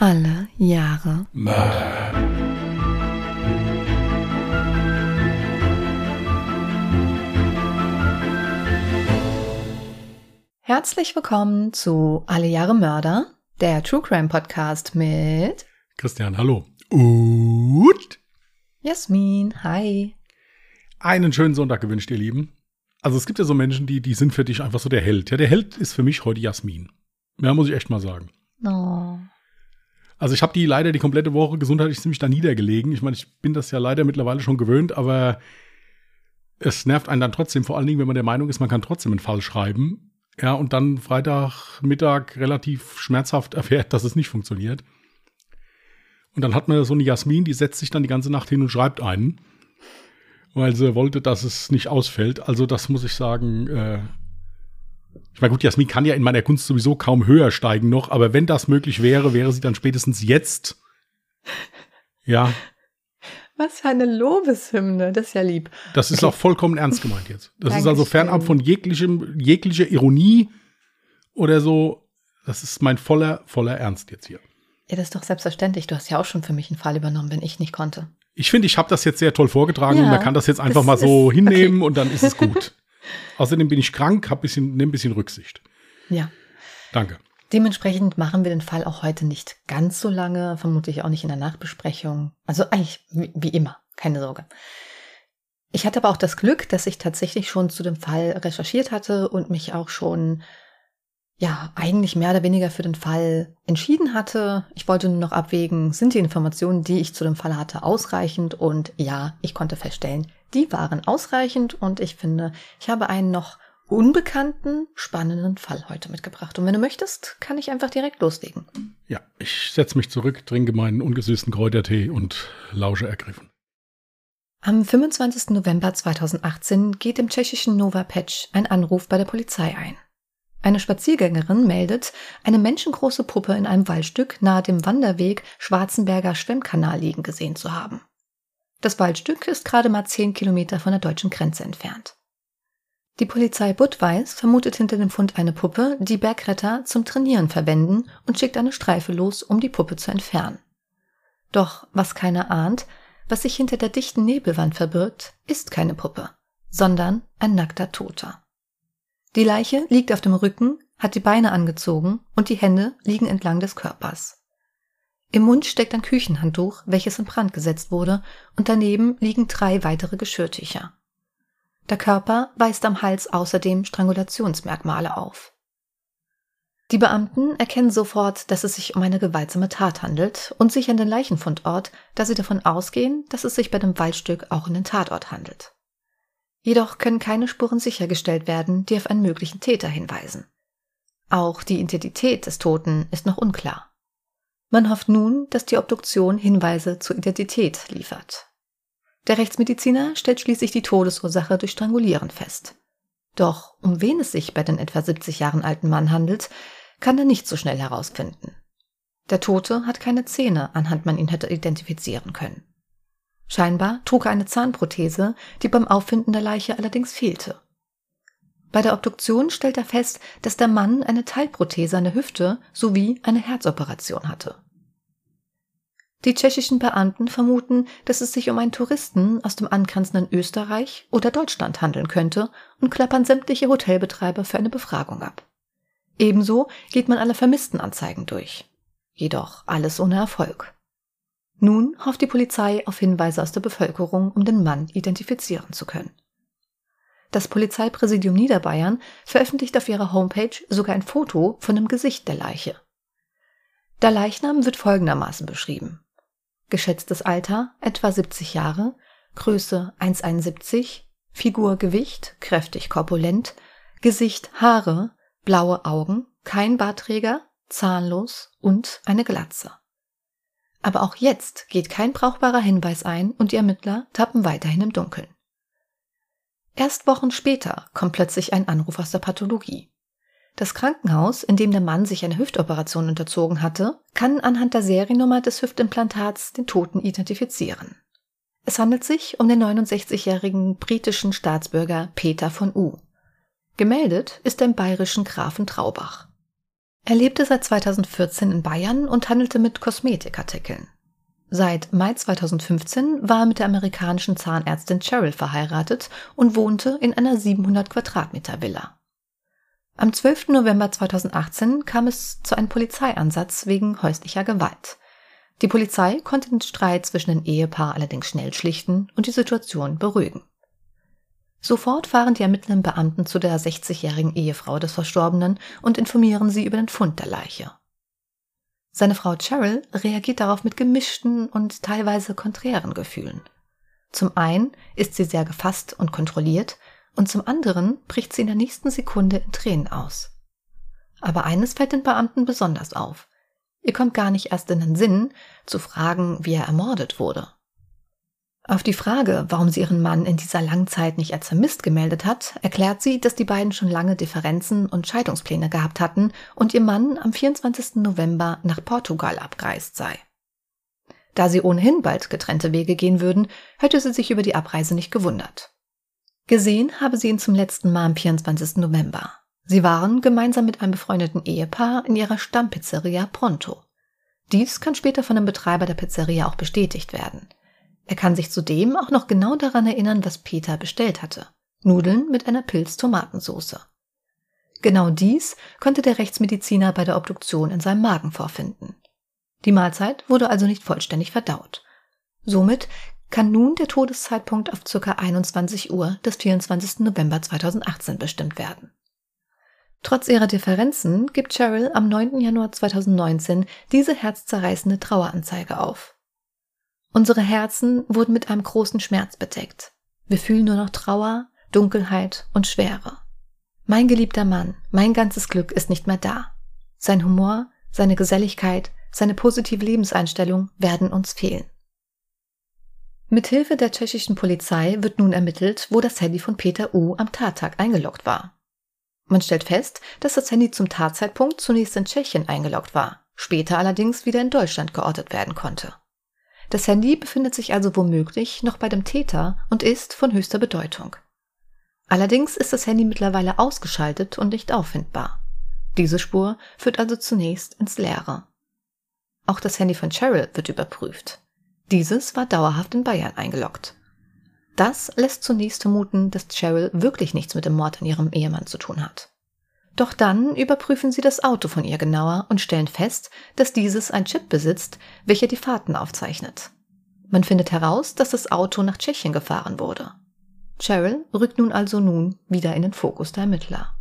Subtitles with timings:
[0.00, 2.12] Alle Jahre Mörder.
[10.60, 13.26] Herzlich willkommen zu Alle Jahre Mörder,
[13.60, 15.66] der True Crime Podcast mit
[15.96, 16.64] Christian, hallo.
[16.90, 18.20] Und
[18.82, 19.64] Jasmin.
[19.64, 20.14] Hi.
[21.00, 22.52] einen schönen Sonntag gewünscht, ihr Lieben.
[23.02, 25.32] Also es gibt ja so Menschen, die, die sind für dich einfach so der Held.
[25.32, 26.92] Ja, der Held ist für mich heute Jasmin.
[27.40, 28.30] Ja, muss ich echt mal sagen.
[28.64, 29.18] Oh.
[30.18, 32.92] Also ich habe die leider die komplette Woche gesundheitlich ziemlich da niedergelegen.
[32.92, 35.38] Ich meine, ich bin das ja leider mittlerweile schon gewöhnt, aber
[36.58, 38.82] es nervt einen dann trotzdem, vor allen Dingen, wenn man der Meinung ist, man kann
[38.82, 40.10] trotzdem einen Fall schreiben.
[40.40, 44.82] Ja, und dann Freitagmittag relativ schmerzhaft erfährt, dass es nicht funktioniert.
[46.34, 48.62] Und dann hat man so eine Jasmin, die setzt sich dann die ganze Nacht hin
[48.62, 49.40] und schreibt einen,
[50.54, 52.48] weil sie wollte, dass es nicht ausfällt.
[52.48, 54.00] Also das muss ich sagen, äh,
[55.38, 58.32] ich meine, gut, Jasmin kann ja in meiner Kunst sowieso kaum höher steigen noch, aber
[58.32, 60.80] wenn das möglich wäre, wäre sie dann spätestens jetzt.
[62.24, 62.52] Ja,
[63.56, 65.70] Was für eine Lobeshymne, das ist ja lieb.
[65.94, 66.26] das ist Okay.
[66.26, 67.52] auch vollkommen ernst gemeint jetzt.
[67.60, 68.06] Das ist also Dankeschön.
[68.10, 70.48] fernab von jeglichem, jeglicher Ironie
[71.34, 72.04] oder so.
[72.44, 74.40] Das ist mein voller, voller Ernst jetzt hier.
[74.90, 75.86] Ja, das ist doch selbstverständlich.
[75.86, 78.08] Du hast ja auch schon für mich einen Fall übernommen, wenn ich nicht konnte.
[78.34, 80.58] Ich finde, ich habe das jetzt sehr toll vorgetragen Ja, und man kann das jetzt
[80.60, 82.74] einfach mal so hinnehmen und dann ist es gut.
[83.38, 85.62] Außerdem bin ich krank, habe bisschen, nehme ein bisschen Rücksicht.
[86.08, 86.30] Ja.
[86.92, 87.18] Danke.
[87.52, 91.28] Dementsprechend machen wir den Fall auch heute nicht ganz so lange, vermutlich auch nicht in
[91.28, 92.32] der Nachbesprechung.
[92.46, 94.44] Also eigentlich wie, wie immer, keine Sorge.
[95.72, 99.28] Ich hatte aber auch das Glück, dass ich tatsächlich schon zu dem Fall recherchiert hatte
[99.28, 100.42] und mich auch schon,
[101.36, 104.66] ja, eigentlich mehr oder weniger für den Fall entschieden hatte.
[104.74, 108.54] Ich wollte nur noch abwägen, sind die Informationen, die ich zu dem Fall hatte, ausreichend?
[108.54, 113.58] Und ja, ich konnte feststellen, die waren ausreichend und ich finde, ich habe einen noch
[113.88, 116.58] unbekannten, spannenden Fall heute mitgebracht.
[116.58, 118.66] Und wenn du möchtest, kann ich einfach direkt loslegen.
[119.08, 123.50] Ja, ich setze mich zurück, trinke meinen ungesüßten Kräutertee und lausche ergriffen.
[124.60, 125.50] Am 25.
[125.50, 129.96] November 2018 geht im tschechischen Nova Petsch ein Anruf bei der Polizei ein.
[130.60, 137.22] Eine Spaziergängerin meldet, eine menschengroße Puppe in einem Waldstück nahe dem Wanderweg Schwarzenberger Schwemmkanal liegen
[137.22, 138.00] gesehen zu haben.
[138.80, 142.14] Das Waldstück ist gerade mal 10 Kilometer von der deutschen Grenze entfernt.
[143.18, 148.38] Die Polizei Budweis vermutet hinter dem Fund eine Puppe, die Bergretter zum Trainieren verwenden und
[148.38, 150.58] schickt eine Streife los, um die Puppe zu entfernen.
[151.50, 152.86] Doch was keiner ahnt,
[153.28, 156.30] was sich hinter der dichten Nebelwand verbirgt, ist keine Puppe,
[156.70, 158.44] sondern ein nackter Toter.
[159.34, 163.58] Die Leiche liegt auf dem Rücken, hat die Beine angezogen und die Hände liegen entlang
[163.58, 164.37] des Körpers.
[165.30, 168.22] Im Mund steckt ein Küchenhandtuch, welches in Brand gesetzt wurde,
[168.56, 170.94] und daneben liegen drei weitere Geschirrtücher.
[171.90, 175.52] Der Körper weist am Hals außerdem Strangulationsmerkmale auf.
[176.90, 181.08] Die Beamten erkennen sofort, dass es sich um eine gewaltsame Tat handelt und sichern den
[181.08, 185.30] Leichenfundort, da sie davon ausgehen, dass es sich bei dem Waldstück auch um den Tatort
[185.30, 185.74] handelt.
[186.62, 190.46] Jedoch können keine Spuren sichergestellt werden, die auf einen möglichen Täter hinweisen.
[191.28, 193.87] Auch die Identität des Toten ist noch unklar.
[194.70, 198.46] Man hofft nun, dass die Obduktion Hinweise zur Identität liefert.
[199.26, 202.74] Der Rechtsmediziner stellt schließlich die Todesursache durch Strangulieren fest.
[203.34, 206.50] Doch um wen es sich bei den etwa 70 Jahren alten Mann handelt,
[207.00, 208.56] kann er nicht so schnell herausfinden.
[209.30, 212.64] Der Tote hat keine Zähne, anhand man ihn hätte identifizieren können.
[213.46, 217.60] Scheinbar trug er eine Zahnprothese, die beim Auffinden der Leiche allerdings fehlte.
[218.70, 223.20] Bei der Obduktion stellt er fest, dass der Mann eine Teilprothese an der Hüfte sowie
[223.22, 224.56] eine Herzoperation hatte.
[226.24, 231.30] Die tschechischen Beamten vermuten, dass es sich um einen Touristen aus dem angrenzenden Österreich oder
[231.30, 235.46] Deutschland handeln könnte und klappern sämtliche Hotelbetreiber für eine Befragung ab.
[236.18, 238.68] Ebenso geht man alle Vermisstenanzeigen durch.
[239.14, 240.74] Jedoch alles ohne Erfolg.
[241.60, 246.10] Nun hofft die Polizei auf Hinweise aus der Bevölkerung, um den Mann identifizieren zu können.
[247.30, 252.80] Das Polizeipräsidium Niederbayern veröffentlicht auf ihrer Homepage sogar ein Foto von dem Gesicht der Leiche.
[254.00, 256.04] Der Leichnam wird folgendermaßen beschrieben.
[256.70, 258.94] Geschätztes Alter etwa 70 Jahre,
[259.34, 261.02] Größe 1,71,
[261.32, 263.54] Figur Gewicht kräftig korpulent,
[264.00, 265.10] Gesicht Haare,
[265.44, 269.72] blaue Augen, kein Bartträger, zahnlos und eine Glatze.
[270.82, 275.28] Aber auch jetzt geht kein brauchbarer Hinweis ein und die Ermittler tappen weiterhin im Dunkeln.
[276.78, 279.90] Erst Wochen später kommt plötzlich ein Anruf aus der Pathologie.
[280.54, 285.40] Das Krankenhaus, in dem der Mann sich eine Hüftoperation unterzogen hatte, kann anhand der Seriennummer
[285.40, 287.96] des Hüftimplantats den Toten identifizieren.
[288.64, 292.98] Es handelt sich um den 69-jährigen britischen Staatsbürger Peter von U.
[293.76, 296.28] Gemeldet ist er im bayerischen Grafen Traubach.
[297.04, 300.86] Er lebte seit 2014 in Bayern und handelte mit Kosmetikartikeln.
[301.50, 307.38] Seit Mai 2015 war er mit der amerikanischen Zahnärztin Cheryl verheiratet und wohnte in einer
[307.38, 308.98] 700 Quadratmeter Villa.
[309.96, 310.48] Am 12.
[310.48, 314.98] November 2018 kam es zu einem Polizeiansatz wegen häuslicher Gewalt.
[315.62, 320.42] Die Polizei konnte den Streit zwischen dem Ehepaar allerdings schnell schlichten und die Situation beruhigen.
[321.60, 326.76] Sofort fahren die ermittelnden Beamten zu der 60-jährigen Ehefrau des Verstorbenen und informieren sie über
[326.76, 327.72] den Fund der Leiche.
[328.98, 333.42] Seine Frau Cheryl reagiert darauf mit gemischten und teilweise konträren Gefühlen.
[334.10, 336.78] Zum einen ist sie sehr gefasst und kontrolliert,
[337.14, 340.32] und zum anderen bricht sie in der nächsten Sekunde in Tränen aus.
[341.20, 343.28] Aber eines fällt den Beamten besonders auf.
[343.82, 345.32] Ihr kommt gar nicht erst in den Sinn,
[345.64, 347.46] zu fragen, wie er ermordet wurde.
[348.70, 352.26] Auf die Frage, warum sie ihren Mann in dieser langen Zeit nicht als vermisst gemeldet
[352.26, 356.82] hat, erklärt sie, dass die beiden schon lange Differenzen und Scheidungspläne gehabt hatten und ihr
[356.82, 357.96] Mann am 24.
[357.96, 360.18] November nach Portugal abgereist sei.
[361.34, 363.48] Da sie ohnehin bald getrennte Wege gehen würden,
[363.78, 365.72] hätte sie sich über die Abreise nicht gewundert.
[366.46, 368.76] Gesehen habe sie ihn zum letzten Mal am 24.
[368.76, 369.32] November.
[369.64, 373.82] Sie waren gemeinsam mit einem befreundeten Ehepaar in ihrer Stammpizzeria Pronto.
[374.52, 377.48] Dies kann später von dem Betreiber der Pizzeria auch bestätigt werden.
[378.08, 381.46] Er kann sich zudem auch noch genau daran erinnern, was Peter bestellt hatte.
[381.82, 383.80] Nudeln mit einer Pilz-Tomatensoße.
[384.80, 388.96] Genau dies konnte der Rechtsmediziner bei der Obduktion in seinem Magen vorfinden.
[389.66, 391.84] Die Mahlzeit wurde also nicht vollständig verdaut.
[392.44, 392.88] Somit
[393.28, 395.12] kann nun der Todeszeitpunkt auf ca.
[395.12, 397.00] 21 Uhr des 24.
[397.00, 398.90] November 2018 bestimmt werden.
[400.02, 402.40] Trotz ihrer Differenzen gibt Cheryl am 9.
[402.40, 406.17] Januar 2019 diese herzzerreißende Traueranzeige auf.
[407.12, 409.92] Unsere Herzen wurden mit einem großen Schmerz bedeckt.
[410.26, 413.18] Wir fühlen nur noch Trauer, Dunkelheit und Schwere.
[413.86, 416.52] Mein geliebter Mann, mein ganzes Glück ist nicht mehr da.
[416.98, 421.64] Sein Humor, seine Geselligkeit, seine positive Lebenseinstellung werden uns fehlen.
[423.30, 427.14] Mithilfe der tschechischen Polizei wird nun ermittelt, wo das Handy von Peter U.
[427.16, 428.58] am Tattag eingeloggt war.
[429.26, 434.24] Man stellt fest, dass das Handy zum Tatzeitpunkt zunächst in Tschechien eingeloggt war, später allerdings
[434.24, 435.94] wieder in Deutschland geortet werden konnte.
[436.70, 441.16] Das Handy befindet sich also womöglich noch bei dem Täter und ist von höchster Bedeutung.
[442.08, 445.40] Allerdings ist das Handy mittlerweile ausgeschaltet und nicht auffindbar.
[445.96, 448.46] Diese Spur führt also zunächst ins Leere.
[449.46, 451.40] Auch das Handy von Cheryl wird überprüft.
[451.90, 453.94] Dieses war dauerhaft in Bayern eingeloggt.
[454.76, 458.78] Das lässt zunächst vermuten, dass Cheryl wirklich nichts mit dem Mord an ihrem Ehemann zu
[458.78, 459.30] tun hat.
[459.98, 464.26] Doch dann überprüfen sie das Auto von ihr genauer und stellen fest, dass dieses ein
[464.26, 466.70] Chip besitzt, welcher die Fahrten aufzeichnet.
[467.30, 470.12] Man findet heraus, dass das Auto nach Tschechien gefahren wurde.
[470.78, 473.96] Cheryl rückt nun also nun wieder in den Fokus der Ermittler.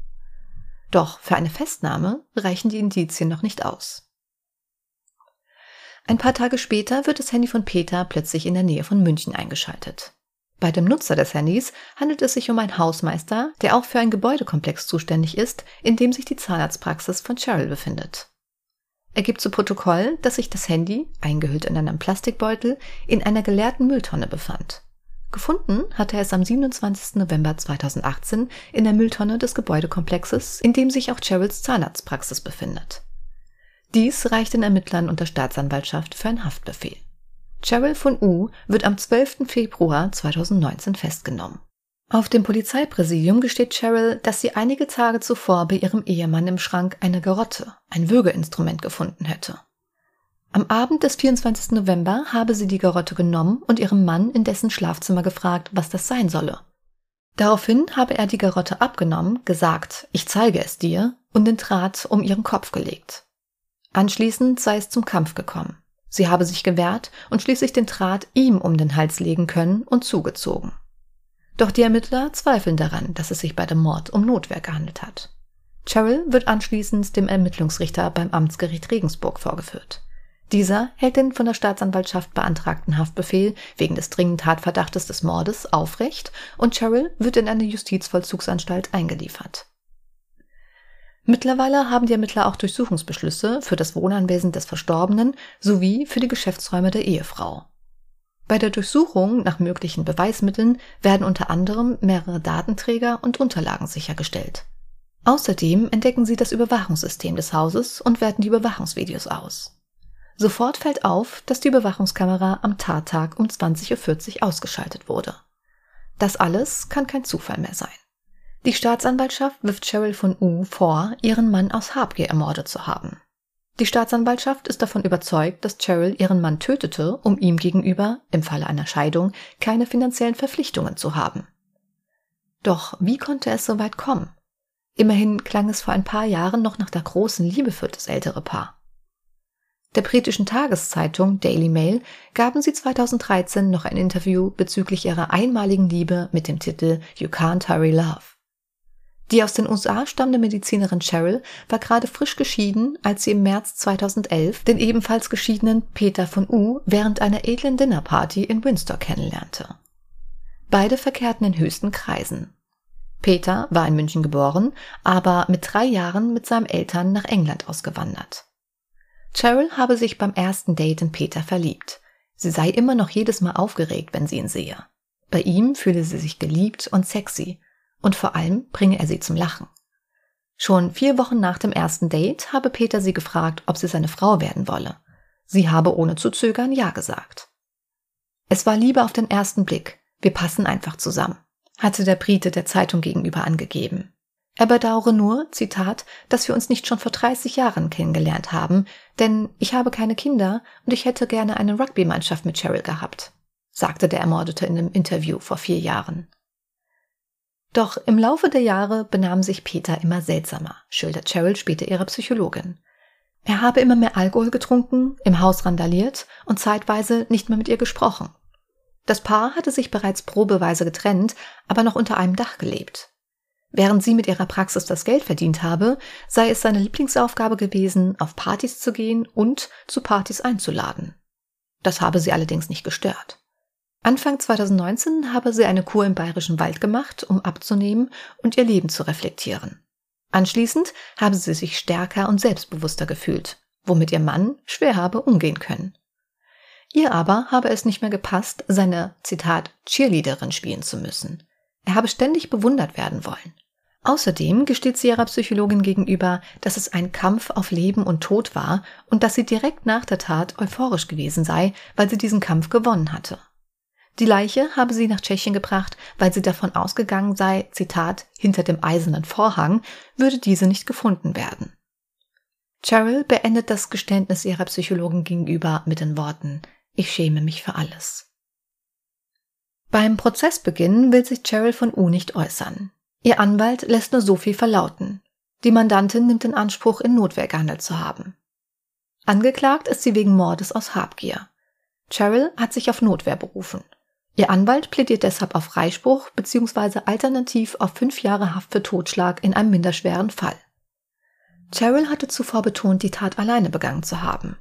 [0.91, 4.11] Doch für eine Festnahme reichen die Indizien noch nicht aus.
[6.05, 9.35] Ein paar Tage später wird das Handy von Peter plötzlich in der Nähe von München
[9.35, 10.13] eingeschaltet.
[10.59, 14.11] Bei dem Nutzer des Handys handelt es sich um einen Hausmeister, der auch für einen
[14.11, 18.29] Gebäudekomplex zuständig ist, in dem sich die Zahnarztpraxis von Cheryl befindet.
[19.13, 22.77] Er gibt zu Protokoll, dass sich das Handy, eingehüllt in einem Plastikbeutel,
[23.07, 24.83] in einer geleerten Mülltonne befand.
[25.31, 27.15] Gefunden hatte er es am 27.
[27.15, 33.03] November 2018 in der Mülltonne des Gebäudekomplexes, in dem sich auch Cheryls Zahnarztpraxis befindet.
[33.93, 36.97] Dies reicht den Ermittlern und der Staatsanwaltschaft für einen Haftbefehl.
[37.61, 39.47] Cheryl von U wird am 12.
[39.47, 41.59] Februar 2019 festgenommen.
[42.09, 46.97] Auf dem Polizeipräsidium gesteht Cheryl, dass sie einige Tage zuvor bei ihrem Ehemann im Schrank
[47.01, 49.59] eine Garotte, ein Würgeinstrument, gefunden hätte.
[50.53, 51.71] Am Abend des 24.
[51.71, 56.07] November habe sie die Garotte genommen und ihrem Mann in dessen Schlafzimmer gefragt, was das
[56.07, 56.61] sein solle.
[57.35, 62.23] Daraufhin habe er die Garotte abgenommen, gesagt, ich zeige es dir, und den Draht um
[62.23, 63.27] ihren Kopf gelegt.
[63.93, 65.77] Anschließend sei es zum Kampf gekommen.
[66.09, 70.03] Sie habe sich gewehrt und schließlich den Draht ihm um den Hals legen können und
[70.03, 70.73] zugezogen.
[71.57, 75.31] Doch die Ermittler zweifeln daran, dass es sich bei dem Mord um Notwehr gehandelt hat.
[75.87, 80.03] Cheryl wird anschließend dem Ermittlungsrichter beim Amtsgericht Regensburg vorgeführt.
[80.51, 86.31] Dieser hält den von der Staatsanwaltschaft beantragten Haftbefehl wegen des dringenden Tatverdachtes des Mordes aufrecht
[86.57, 89.65] und Cheryl wird in eine Justizvollzugsanstalt eingeliefert.
[91.29, 96.89] Mittlerweile haben die Ermittler auch Durchsuchungsbeschlüsse für das Wohnanwesen des Verstorbenen sowie für die Geschäftsräume
[96.89, 97.65] der Ehefrau.
[98.47, 104.63] Bei der Durchsuchung nach möglichen Beweismitteln werden unter anderem mehrere Datenträger und Unterlagen sichergestellt.
[105.25, 109.77] Außerdem entdecken sie das Überwachungssystem des Hauses und werten die Überwachungsvideos aus.
[110.37, 115.35] Sofort fällt auf, dass die Überwachungskamera am Tattag um 20.40 Uhr ausgeschaltet wurde.
[116.19, 117.89] Das alles kann kein Zufall mehr sein.
[118.65, 123.21] Die Staatsanwaltschaft wirft Cheryl von U vor, ihren Mann aus Habgier ermordet zu haben.
[123.79, 128.67] Die Staatsanwaltschaft ist davon überzeugt, dass Cheryl ihren Mann tötete, um ihm gegenüber, im Falle
[128.67, 131.47] einer Scheidung, keine finanziellen Verpflichtungen zu haben.
[132.63, 134.31] Doch wie konnte es so weit kommen?
[134.95, 138.41] Immerhin klang es vor ein paar Jahren noch nach der großen Liebe für das ältere
[138.41, 138.81] Paar.
[139.95, 142.01] Der britischen Tageszeitung Daily Mail
[142.33, 147.69] gaben sie 2013 noch ein Interview bezüglich ihrer einmaligen Liebe mit dem Titel You Can't
[147.69, 148.36] Hurry Love.
[149.31, 153.75] Die aus den USA stammende Medizinerin Cheryl war gerade frisch geschieden, als sie im März
[153.75, 159.75] 2011 den ebenfalls geschiedenen Peter von U während einer edlen Dinnerparty in Windsor kennenlernte.
[160.69, 162.53] Beide verkehrten in höchsten Kreisen.
[163.21, 164.71] Peter war in München geboren,
[165.03, 168.45] aber mit drei Jahren mit seinen Eltern nach England ausgewandert.
[169.33, 171.99] Cheryl habe sich beim ersten Date in Peter verliebt.
[172.35, 174.77] Sie sei immer noch jedes Mal aufgeregt, wenn sie ihn sehe.
[175.29, 177.59] Bei ihm fühle sie sich geliebt und sexy
[178.01, 179.67] und vor allem bringe er sie zum Lachen.
[180.55, 184.41] Schon vier Wochen nach dem ersten Date habe Peter sie gefragt, ob sie seine Frau
[184.41, 184.97] werden wolle.
[185.45, 187.49] Sie habe ohne zu zögern Ja gesagt.
[188.49, 189.99] Es war Liebe auf den ersten Blick.
[190.19, 191.37] Wir passen einfach zusammen,
[191.77, 194.13] hatte der Brite der Zeitung gegenüber angegeben.
[194.55, 198.85] Er bedauere nur, Zitat, dass wir uns nicht schon vor 30 Jahren kennengelernt haben,
[199.19, 203.33] denn ich habe keine Kinder und ich hätte gerne eine Rugby-Mannschaft mit Cheryl gehabt,
[203.69, 206.27] sagte der Ermordete in einem Interview vor vier Jahren.
[207.77, 212.79] Doch im Laufe der Jahre benahm sich Peter immer seltsamer, schildert Cheryl später ihre Psychologin.
[213.43, 217.77] Er habe immer mehr Alkohol getrunken, im Haus randaliert und zeitweise nicht mehr mit ihr
[217.77, 218.29] gesprochen.
[219.05, 221.35] Das Paar hatte sich bereits probeweise getrennt,
[221.67, 223.11] aber noch unter einem Dach gelebt.
[223.69, 228.35] Während sie mit ihrer Praxis das Geld verdient habe, sei es seine Lieblingsaufgabe gewesen, auf
[228.35, 231.13] Partys zu gehen und zu Partys einzuladen.
[231.83, 233.37] Das habe sie allerdings nicht gestört.
[234.03, 238.89] Anfang 2019 habe sie eine Kur im Bayerischen Wald gemacht, um abzunehmen und ihr Leben
[238.89, 239.83] zu reflektieren.
[240.31, 245.97] Anschließend habe sie sich stärker und selbstbewusster gefühlt, womit ihr Mann schwer habe umgehen können.
[246.93, 251.43] Ihr aber habe es nicht mehr gepasst, seine, Zitat, Cheerleaderin spielen zu müssen.
[251.85, 253.53] Er habe ständig bewundert werden wollen.
[254.03, 258.83] Außerdem gesteht sie ihrer Psychologin gegenüber, dass es ein Kampf auf Leben und Tod war
[259.07, 263.11] und dass sie direkt nach der Tat euphorisch gewesen sei, weil sie diesen Kampf gewonnen
[263.11, 263.37] hatte.
[264.19, 268.83] Die Leiche habe sie nach Tschechien gebracht, weil sie davon ausgegangen sei, Zitat, hinter dem
[268.83, 269.81] eisernen Vorhang
[270.15, 271.73] würde diese nicht gefunden werden.
[272.83, 276.61] Cheryl beendet das Geständnis ihrer Psychologin gegenüber mit den Worten,
[276.93, 278.31] ich schäme mich für alles.
[279.91, 282.91] Beim Prozessbeginn will sich Cheryl von U nicht äußern.
[283.23, 285.21] Ihr Anwalt lässt nur so viel verlauten.
[285.63, 288.35] Die Mandantin nimmt in Anspruch, in Notwehr gehandelt zu haben.
[289.25, 291.49] Angeklagt ist sie wegen Mordes aus Habgier.
[292.09, 293.83] Cheryl hat sich auf Notwehr berufen.
[294.37, 297.01] Ihr Anwalt plädiert deshalb auf Freispruch bzw.
[297.05, 300.55] alternativ auf fünf Jahre Haft für Totschlag in einem minderschweren Fall.
[301.73, 304.57] Cheryl hatte zuvor betont, die Tat alleine begangen zu haben.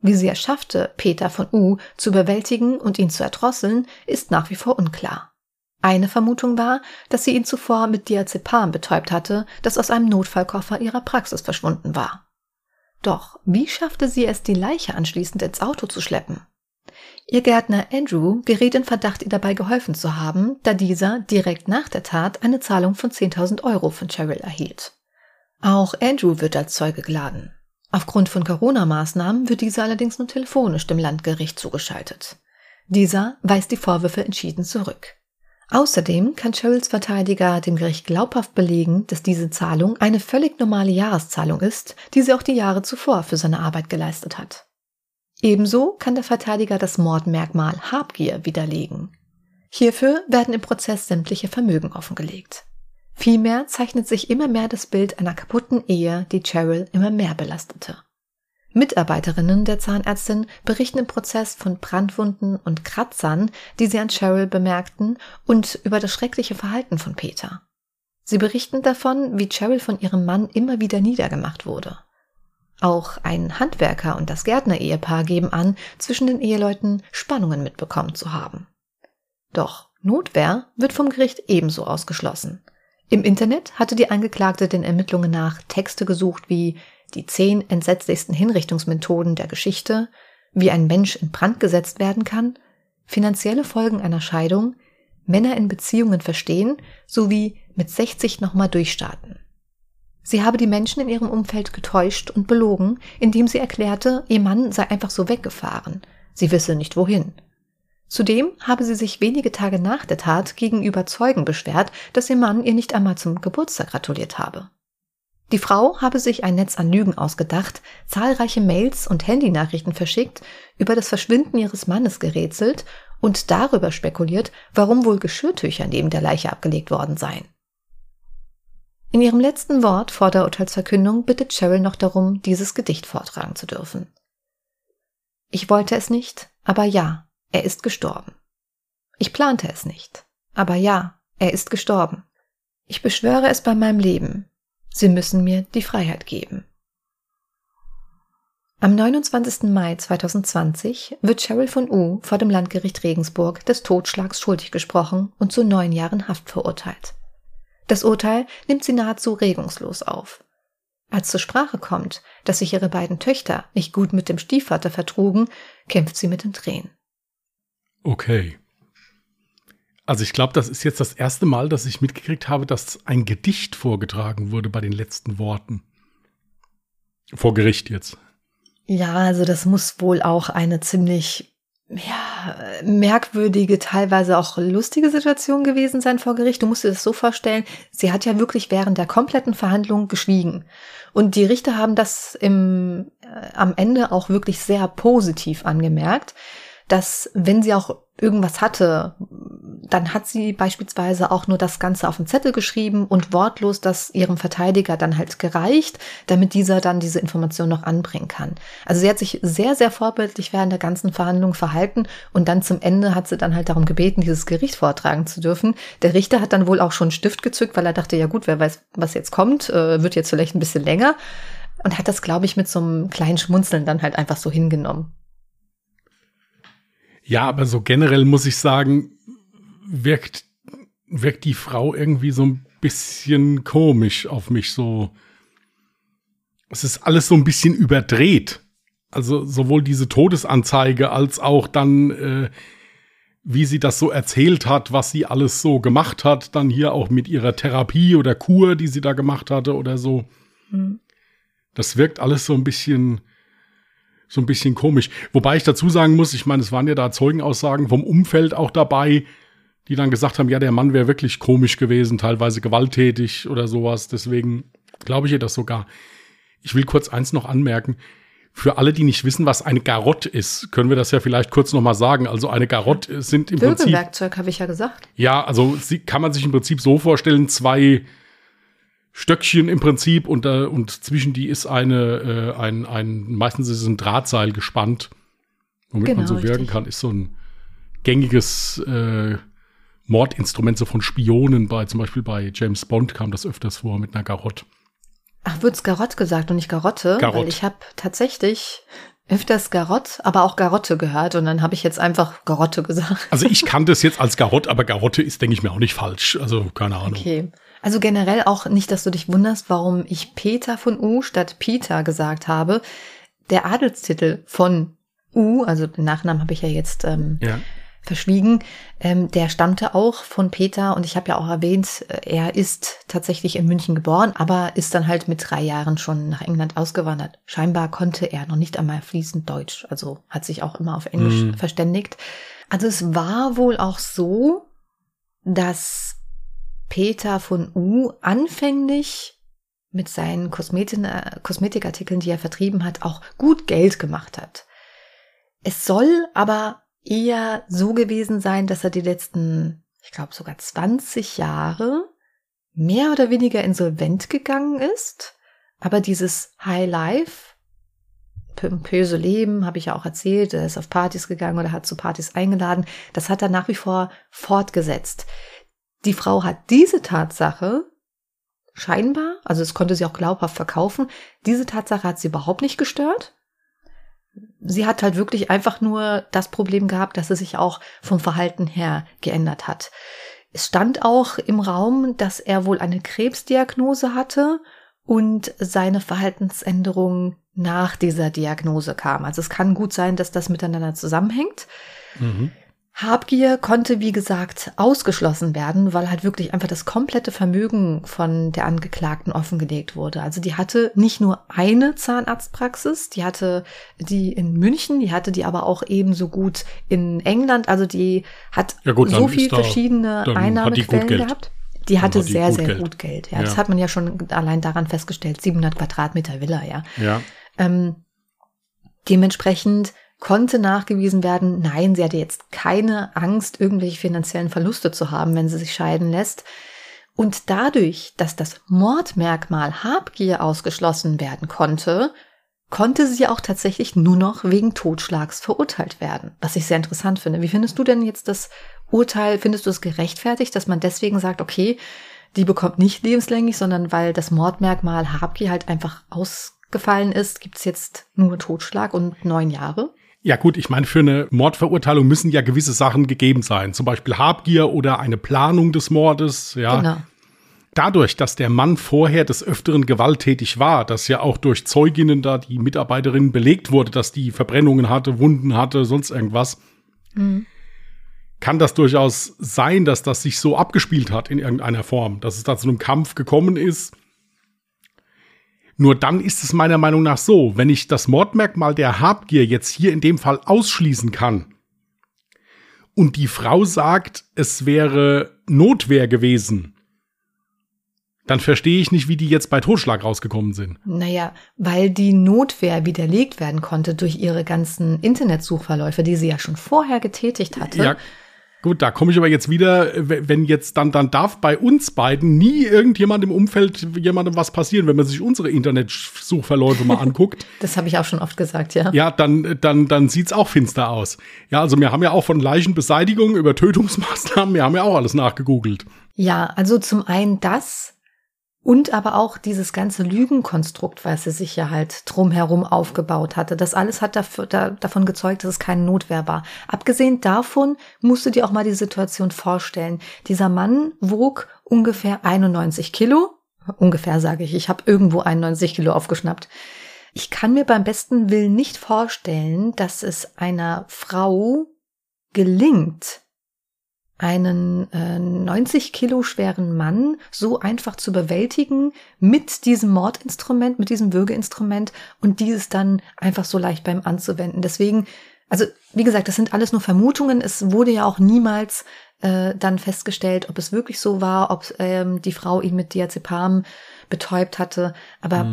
[0.00, 4.50] Wie sie es schaffte, Peter von U zu überwältigen und ihn zu erdrosseln, ist nach
[4.50, 5.32] wie vor unklar.
[5.82, 10.80] Eine Vermutung war, dass sie ihn zuvor mit Diazepam betäubt hatte, das aus einem Notfallkoffer
[10.80, 12.28] ihrer Praxis verschwunden war.
[13.02, 16.44] Doch wie schaffte sie es, die Leiche anschließend ins Auto zu schleppen?
[17.26, 21.88] Ihr Gärtner Andrew gerät in Verdacht, ihr dabei geholfen zu haben, da dieser direkt nach
[21.88, 24.92] der Tat eine Zahlung von 10.000 Euro von Cheryl erhielt.
[25.60, 27.54] Auch Andrew wird als Zeuge geladen.
[27.92, 32.36] Aufgrund von Corona-Maßnahmen wird dieser allerdings nur telefonisch dem Landgericht zugeschaltet.
[32.88, 35.14] Dieser weist die Vorwürfe entschieden zurück.
[35.70, 41.60] Außerdem kann Cheryls Verteidiger dem Gericht glaubhaft belegen, dass diese Zahlung eine völlig normale Jahreszahlung
[41.60, 44.66] ist, die sie auch die Jahre zuvor für seine Arbeit geleistet hat.
[45.42, 49.10] Ebenso kann der Verteidiger das Mordmerkmal Habgier widerlegen.
[49.70, 52.64] Hierfür werden im Prozess sämtliche Vermögen offengelegt.
[53.12, 57.98] Vielmehr zeichnet sich immer mehr das Bild einer kaputten Ehe, die Cheryl immer mehr belastete.
[58.72, 65.18] Mitarbeiterinnen der Zahnärztin berichten im Prozess von Brandwunden und Kratzern, die sie an Cheryl bemerkten,
[65.44, 67.62] und über das schreckliche Verhalten von Peter.
[68.24, 71.98] Sie berichten davon, wie Cheryl von ihrem Mann immer wieder niedergemacht wurde.
[72.82, 78.66] Auch ein Handwerker und das Gärtner-Ehepaar geben an, zwischen den Eheleuten Spannungen mitbekommen zu haben.
[79.52, 82.64] Doch Notwehr wird vom Gericht ebenso ausgeschlossen.
[83.08, 86.76] Im Internet hatte die Angeklagte den Ermittlungen nach Texte gesucht wie
[87.14, 90.08] die zehn entsetzlichsten Hinrichtungsmethoden der Geschichte,
[90.52, 92.58] wie ein Mensch in Brand gesetzt werden kann,
[93.06, 94.74] finanzielle Folgen einer Scheidung,
[95.24, 99.38] Männer in Beziehungen verstehen sowie mit 60 nochmal durchstarten.
[100.22, 104.72] Sie habe die Menschen in ihrem Umfeld getäuscht und belogen, indem sie erklärte, ihr Mann
[104.72, 106.02] sei einfach so weggefahren.
[106.34, 107.32] Sie wisse nicht wohin.
[108.06, 112.62] Zudem habe sie sich wenige Tage nach der Tat gegenüber Zeugen beschwert, dass ihr Mann
[112.62, 114.68] ihr nicht einmal zum Geburtstag gratuliert habe.
[115.50, 120.42] Die Frau habe sich ein Netz an Lügen ausgedacht, zahlreiche Mails und Handynachrichten verschickt,
[120.78, 122.84] über das Verschwinden ihres Mannes gerätselt
[123.20, 127.44] und darüber spekuliert, warum wohl Geschirrtücher neben der Leiche abgelegt worden seien.
[129.12, 133.66] In ihrem letzten Wort vor der Urteilsverkündung bittet Cheryl noch darum, dieses Gedicht vortragen zu
[133.66, 134.10] dürfen.
[135.50, 138.34] Ich wollte es nicht, aber ja, er ist gestorben.
[139.18, 142.24] Ich plante es nicht, aber ja, er ist gestorben.
[142.86, 144.48] Ich beschwöre es bei meinem Leben,
[144.94, 146.64] Sie müssen mir die Freiheit geben.
[148.80, 149.70] Am 29.
[149.70, 155.52] Mai 2020 wird Cheryl von U vor dem Landgericht Regensburg des Totschlags schuldig gesprochen und
[155.52, 157.14] zu neun Jahren Haft verurteilt.
[157.92, 160.42] Das Urteil nimmt sie nahezu regungslos auf.
[161.10, 165.50] Als zur Sprache kommt, dass sich ihre beiden Töchter nicht gut mit dem Stiefvater vertrugen,
[165.90, 166.88] kämpft sie mit den Tränen.
[168.02, 168.58] Okay.
[170.06, 173.26] Also ich glaube, das ist jetzt das erste Mal, dass ich mitgekriegt habe, dass ein
[173.26, 175.82] Gedicht vorgetragen wurde bei den letzten Worten.
[177.34, 178.16] Vor Gericht jetzt.
[178.86, 181.51] Ja, also das muss wohl auch eine ziemlich
[181.96, 186.62] ja, merkwürdige, teilweise auch lustige Situation gewesen sein vor Gericht.
[186.62, 190.64] Du musst dir das so vorstellen, sie hat ja wirklich während der kompletten Verhandlung geschwiegen.
[191.12, 196.34] Und die Richter haben das im, äh, am Ende auch wirklich sehr positiv angemerkt
[196.92, 199.14] dass wenn sie auch irgendwas hatte,
[199.88, 204.10] dann hat sie beispielsweise auch nur das Ganze auf den Zettel geschrieben und wortlos das
[204.10, 208.54] ihrem Verteidiger dann halt gereicht, damit dieser dann diese Information noch anbringen kann.
[208.86, 212.80] Also sie hat sich sehr, sehr vorbildlich während der ganzen Verhandlung verhalten und dann zum
[212.80, 215.74] Ende hat sie dann halt darum gebeten, dieses Gericht vortragen zu dürfen.
[216.02, 218.60] Der Richter hat dann wohl auch schon Stift gezückt, weil er dachte, ja gut, wer
[218.60, 221.16] weiß, was jetzt kommt, äh, wird jetzt vielleicht ein bisschen länger
[221.82, 225.12] und hat das, glaube ich, mit so einem kleinen Schmunzeln dann halt einfach so hingenommen.
[227.24, 229.12] Ja, aber so generell muss ich sagen,
[229.86, 230.44] wirkt,
[231.06, 234.72] wirkt die Frau irgendwie so ein bisschen komisch auf mich.
[234.72, 235.10] So,
[236.68, 238.60] es ist alles so ein bisschen überdreht.
[239.10, 242.50] Also sowohl diese Todesanzeige als auch dann, äh,
[243.44, 247.10] wie sie das so erzählt hat, was sie alles so gemacht hat, dann hier auch
[247.10, 250.24] mit ihrer Therapie oder Kur, die sie da gemacht hatte oder so.
[250.70, 251.00] Mhm.
[251.74, 253.20] Das wirkt alles so ein bisschen
[254.32, 255.10] so ein bisschen komisch.
[255.34, 258.70] Wobei ich dazu sagen muss, ich meine, es waren ja da Zeugenaussagen vom Umfeld auch
[258.70, 259.26] dabei,
[259.88, 264.08] die dann gesagt haben, ja, der Mann wäre wirklich komisch gewesen, teilweise gewalttätig oder sowas.
[264.08, 264.64] Deswegen
[265.04, 265.86] glaube ich ihr das sogar.
[266.62, 267.98] Ich will kurz eins noch anmerken.
[268.54, 271.74] Für alle, die nicht wissen, was eine Garotte ist, können wir das ja vielleicht kurz
[271.74, 272.26] noch mal sagen.
[272.26, 275.08] Also eine Garotte sind im Prinzip Werkzeug, habe ich ja gesagt.
[275.14, 278.02] Ja, also sie kann man sich im Prinzip so vorstellen, zwei
[279.12, 283.82] Stöckchen im Prinzip und, äh, und zwischen die ist eine, äh, ein, ein, meistens ist
[283.82, 285.10] es ein Drahtseil gespannt,
[285.90, 287.36] womit genau, man so wirken kann, ist so ein
[288.04, 289.36] gängiges äh,
[290.06, 294.14] Mordinstrument so von Spionen bei, zum Beispiel bei James Bond kam das öfters vor mit
[294.14, 294.64] einer Garotte.
[295.44, 297.18] Ach, wird's Garott gesagt und nicht Garotte?
[297.20, 297.42] Garott.
[297.42, 298.82] Weil ich habe tatsächlich
[299.28, 303.28] öfters Garott, aber auch Garotte gehört und dann habe ich jetzt einfach Garotte gesagt.
[303.30, 305.94] Also ich kannte es jetzt als Garott, aber Garotte ist, denke ich mir, auch nicht
[305.94, 306.38] falsch.
[306.40, 307.18] Also keine Ahnung.
[307.18, 307.50] Okay.
[307.82, 312.04] Also generell auch nicht, dass du dich wunderst, warum ich Peter von U statt Peter
[312.04, 312.80] gesagt habe.
[313.50, 314.96] Der Adelstitel von
[315.34, 317.58] U, also den Nachnamen habe ich ja jetzt ähm, ja.
[318.00, 318.60] verschwiegen,
[319.00, 323.00] ähm, der stammte auch von Peter und ich habe ja auch erwähnt, äh, er ist
[323.08, 327.40] tatsächlich in München geboren, aber ist dann halt mit drei Jahren schon nach England ausgewandert.
[327.46, 331.42] Scheinbar konnte er noch nicht einmal fließend Deutsch, also hat sich auch immer auf Englisch
[331.42, 331.54] mhm.
[331.54, 332.16] verständigt.
[332.68, 334.68] Also es war wohl auch so,
[335.44, 336.21] dass
[336.92, 339.40] Peter von U anfänglich
[339.92, 344.66] mit seinen Kosmetikartikeln, die er vertrieben hat, auch gut Geld gemacht hat.
[345.64, 351.38] Es soll aber eher so gewesen sein, dass er die letzten, ich glaube sogar 20
[351.38, 352.10] Jahre
[352.74, 355.34] mehr oder weniger insolvent gegangen ist.
[355.80, 357.54] Aber dieses High Life,
[358.54, 361.96] pompöse Leben, habe ich ja auch erzählt, er ist auf Partys gegangen oder hat zu
[361.96, 365.24] Partys eingeladen, das hat er nach wie vor fortgesetzt.
[366.04, 367.84] Die Frau hat diese Tatsache
[368.74, 371.08] scheinbar, also es konnte sie auch glaubhaft verkaufen,
[371.46, 373.34] diese Tatsache hat sie überhaupt nicht gestört.
[374.60, 378.66] Sie hat halt wirklich einfach nur das Problem gehabt, dass sie sich auch vom Verhalten
[378.66, 379.90] her geändert hat.
[380.52, 384.60] Es stand auch im Raum, dass er wohl eine Krebsdiagnose hatte
[385.04, 389.24] und seine Verhaltensänderung nach dieser Diagnose kam.
[389.24, 391.66] Also es kann gut sein, dass das miteinander zusammenhängt.
[392.18, 392.52] Mhm.
[392.94, 398.66] Habgier konnte, wie gesagt, ausgeschlossen werden, weil halt wirklich einfach das komplette Vermögen von der
[398.66, 400.20] Angeklagten offengelegt wurde.
[400.22, 403.64] Also die hatte nicht nur eine Zahnarztpraxis, die hatte
[403.98, 407.68] die in München, die hatte die aber auch ebenso gut in England.
[407.68, 411.22] Also die hat Ja gut, so ist da- verschiedene die Einnahmequellen Geld.
[411.26, 411.50] gehabt.
[411.88, 412.78] Die hatte hat die sehr, gut sehr Geld.
[412.78, 413.30] gut Geld.
[413.30, 413.44] Ja, Ja.
[413.44, 415.40] das hat man ja schon allein daran festgestellt.
[415.40, 416.82] 700 Quadratmeter Villa, ja.
[416.98, 417.22] Ja.
[417.58, 417.96] Ähm,
[419.08, 419.92] dementsprechend
[420.22, 425.48] konnte nachgewiesen werden, nein, sie hatte jetzt keine Angst, irgendwelche finanziellen Verluste zu haben, wenn
[425.48, 426.44] sie sich scheiden lässt.
[427.16, 432.14] Und dadurch, dass das Mordmerkmal Habgier ausgeschlossen werden konnte,
[432.70, 437.42] konnte sie auch tatsächlich nur noch wegen Totschlags verurteilt werden, was ich sehr interessant finde.
[437.42, 438.48] Wie findest du denn jetzt das
[438.92, 439.38] Urteil?
[439.38, 441.78] Findest du es gerechtfertigt, dass man deswegen sagt, okay,
[442.36, 448.06] die bekommt nicht lebenslänglich, sondern weil das Mordmerkmal Habgier halt einfach ausgefallen ist, gibt's jetzt
[448.14, 449.92] nur Totschlag und neun Jahre?
[450.22, 453.74] Ja gut, ich meine, für eine Mordverurteilung müssen ja gewisse Sachen gegeben sein.
[453.74, 456.54] Zum Beispiel Habgier oder eine Planung des Mordes.
[456.54, 456.76] Ja.
[456.76, 456.96] Genau.
[457.74, 462.38] Dadurch, dass der Mann vorher des Öfteren gewalttätig war, dass ja auch durch Zeuginnen da
[462.38, 466.60] die Mitarbeiterin belegt wurde, dass die Verbrennungen hatte, Wunden hatte, sonst irgendwas,
[468.40, 472.44] kann das durchaus sein, dass das sich so abgespielt hat in irgendeiner Form, dass es
[472.44, 473.96] da zu einem Kampf gekommen ist.
[475.76, 479.70] Nur dann ist es meiner Meinung nach so, wenn ich das Mordmerkmal der Habgier jetzt
[479.70, 481.54] hier in dem Fall ausschließen kann
[482.94, 486.74] und die Frau sagt, es wäre Notwehr gewesen,
[488.26, 490.78] dann verstehe ich nicht, wie die jetzt bei Totschlag rausgekommen sind.
[490.86, 496.56] Naja, weil die Notwehr widerlegt werden konnte durch ihre ganzen Internetsuchverläufe, die sie ja schon
[496.56, 497.82] vorher getätigt hatte.
[497.82, 497.96] Ja,
[498.62, 502.38] gut, da komme ich aber jetzt wieder, wenn jetzt dann, dann darf bei uns beiden
[502.38, 507.46] nie irgendjemand im Umfeld jemandem was passieren, wenn man sich unsere Internetsuchverläufe mal anguckt.
[507.60, 508.90] Das habe ich auch schon oft gesagt, ja.
[508.92, 511.16] Ja, dann, dann, dann sieht's auch finster aus.
[511.50, 515.14] Ja, also wir haben ja auch von Leichenbeseitigung über Tötungsmaßnahmen, wir haben ja auch alles
[515.14, 515.84] nachgegoogelt.
[516.14, 517.94] Ja, also zum einen das
[518.62, 523.56] und aber auch dieses ganze Lügenkonstrukt, was sie sich ja halt drumherum aufgebaut hatte.
[523.56, 526.44] Das alles hat dafür, da, davon gezeugt, dass es keine Notwehr war.
[526.68, 529.98] Abgesehen davon musst du dir auch mal die Situation vorstellen.
[530.28, 533.30] Dieser Mann wog ungefähr 91 Kilo.
[533.78, 536.48] Ungefähr sage ich, ich habe irgendwo 91 Kilo aufgeschnappt.
[537.14, 541.66] Ich kann mir beim besten Willen nicht vorstellen, dass es einer Frau
[542.32, 543.21] gelingt,
[544.22, 551.12] einen äh, 90 Kilo schweren Mann so einfach zu bewältigen mit diesem Mordinstrument, mit diesem
[551.12, 554.62] Würgeinstrument und dieses dann einfach so leicht beim anzuwenden.
[554.62, 555.08] Deswegen,
[555.48, 557.40] also wie gesagt, das sind alles nur Vermutungen.
[557.40, 558.84] Es wurde ja auch niemals
[559.22, 563.64] äh, dann festgestellt, ob es wirklich so war, ob ähm, die Frau ihn mit Diazepam
[564.08, 564.94] betäubt hatte.
[565.20, 565.46] Aber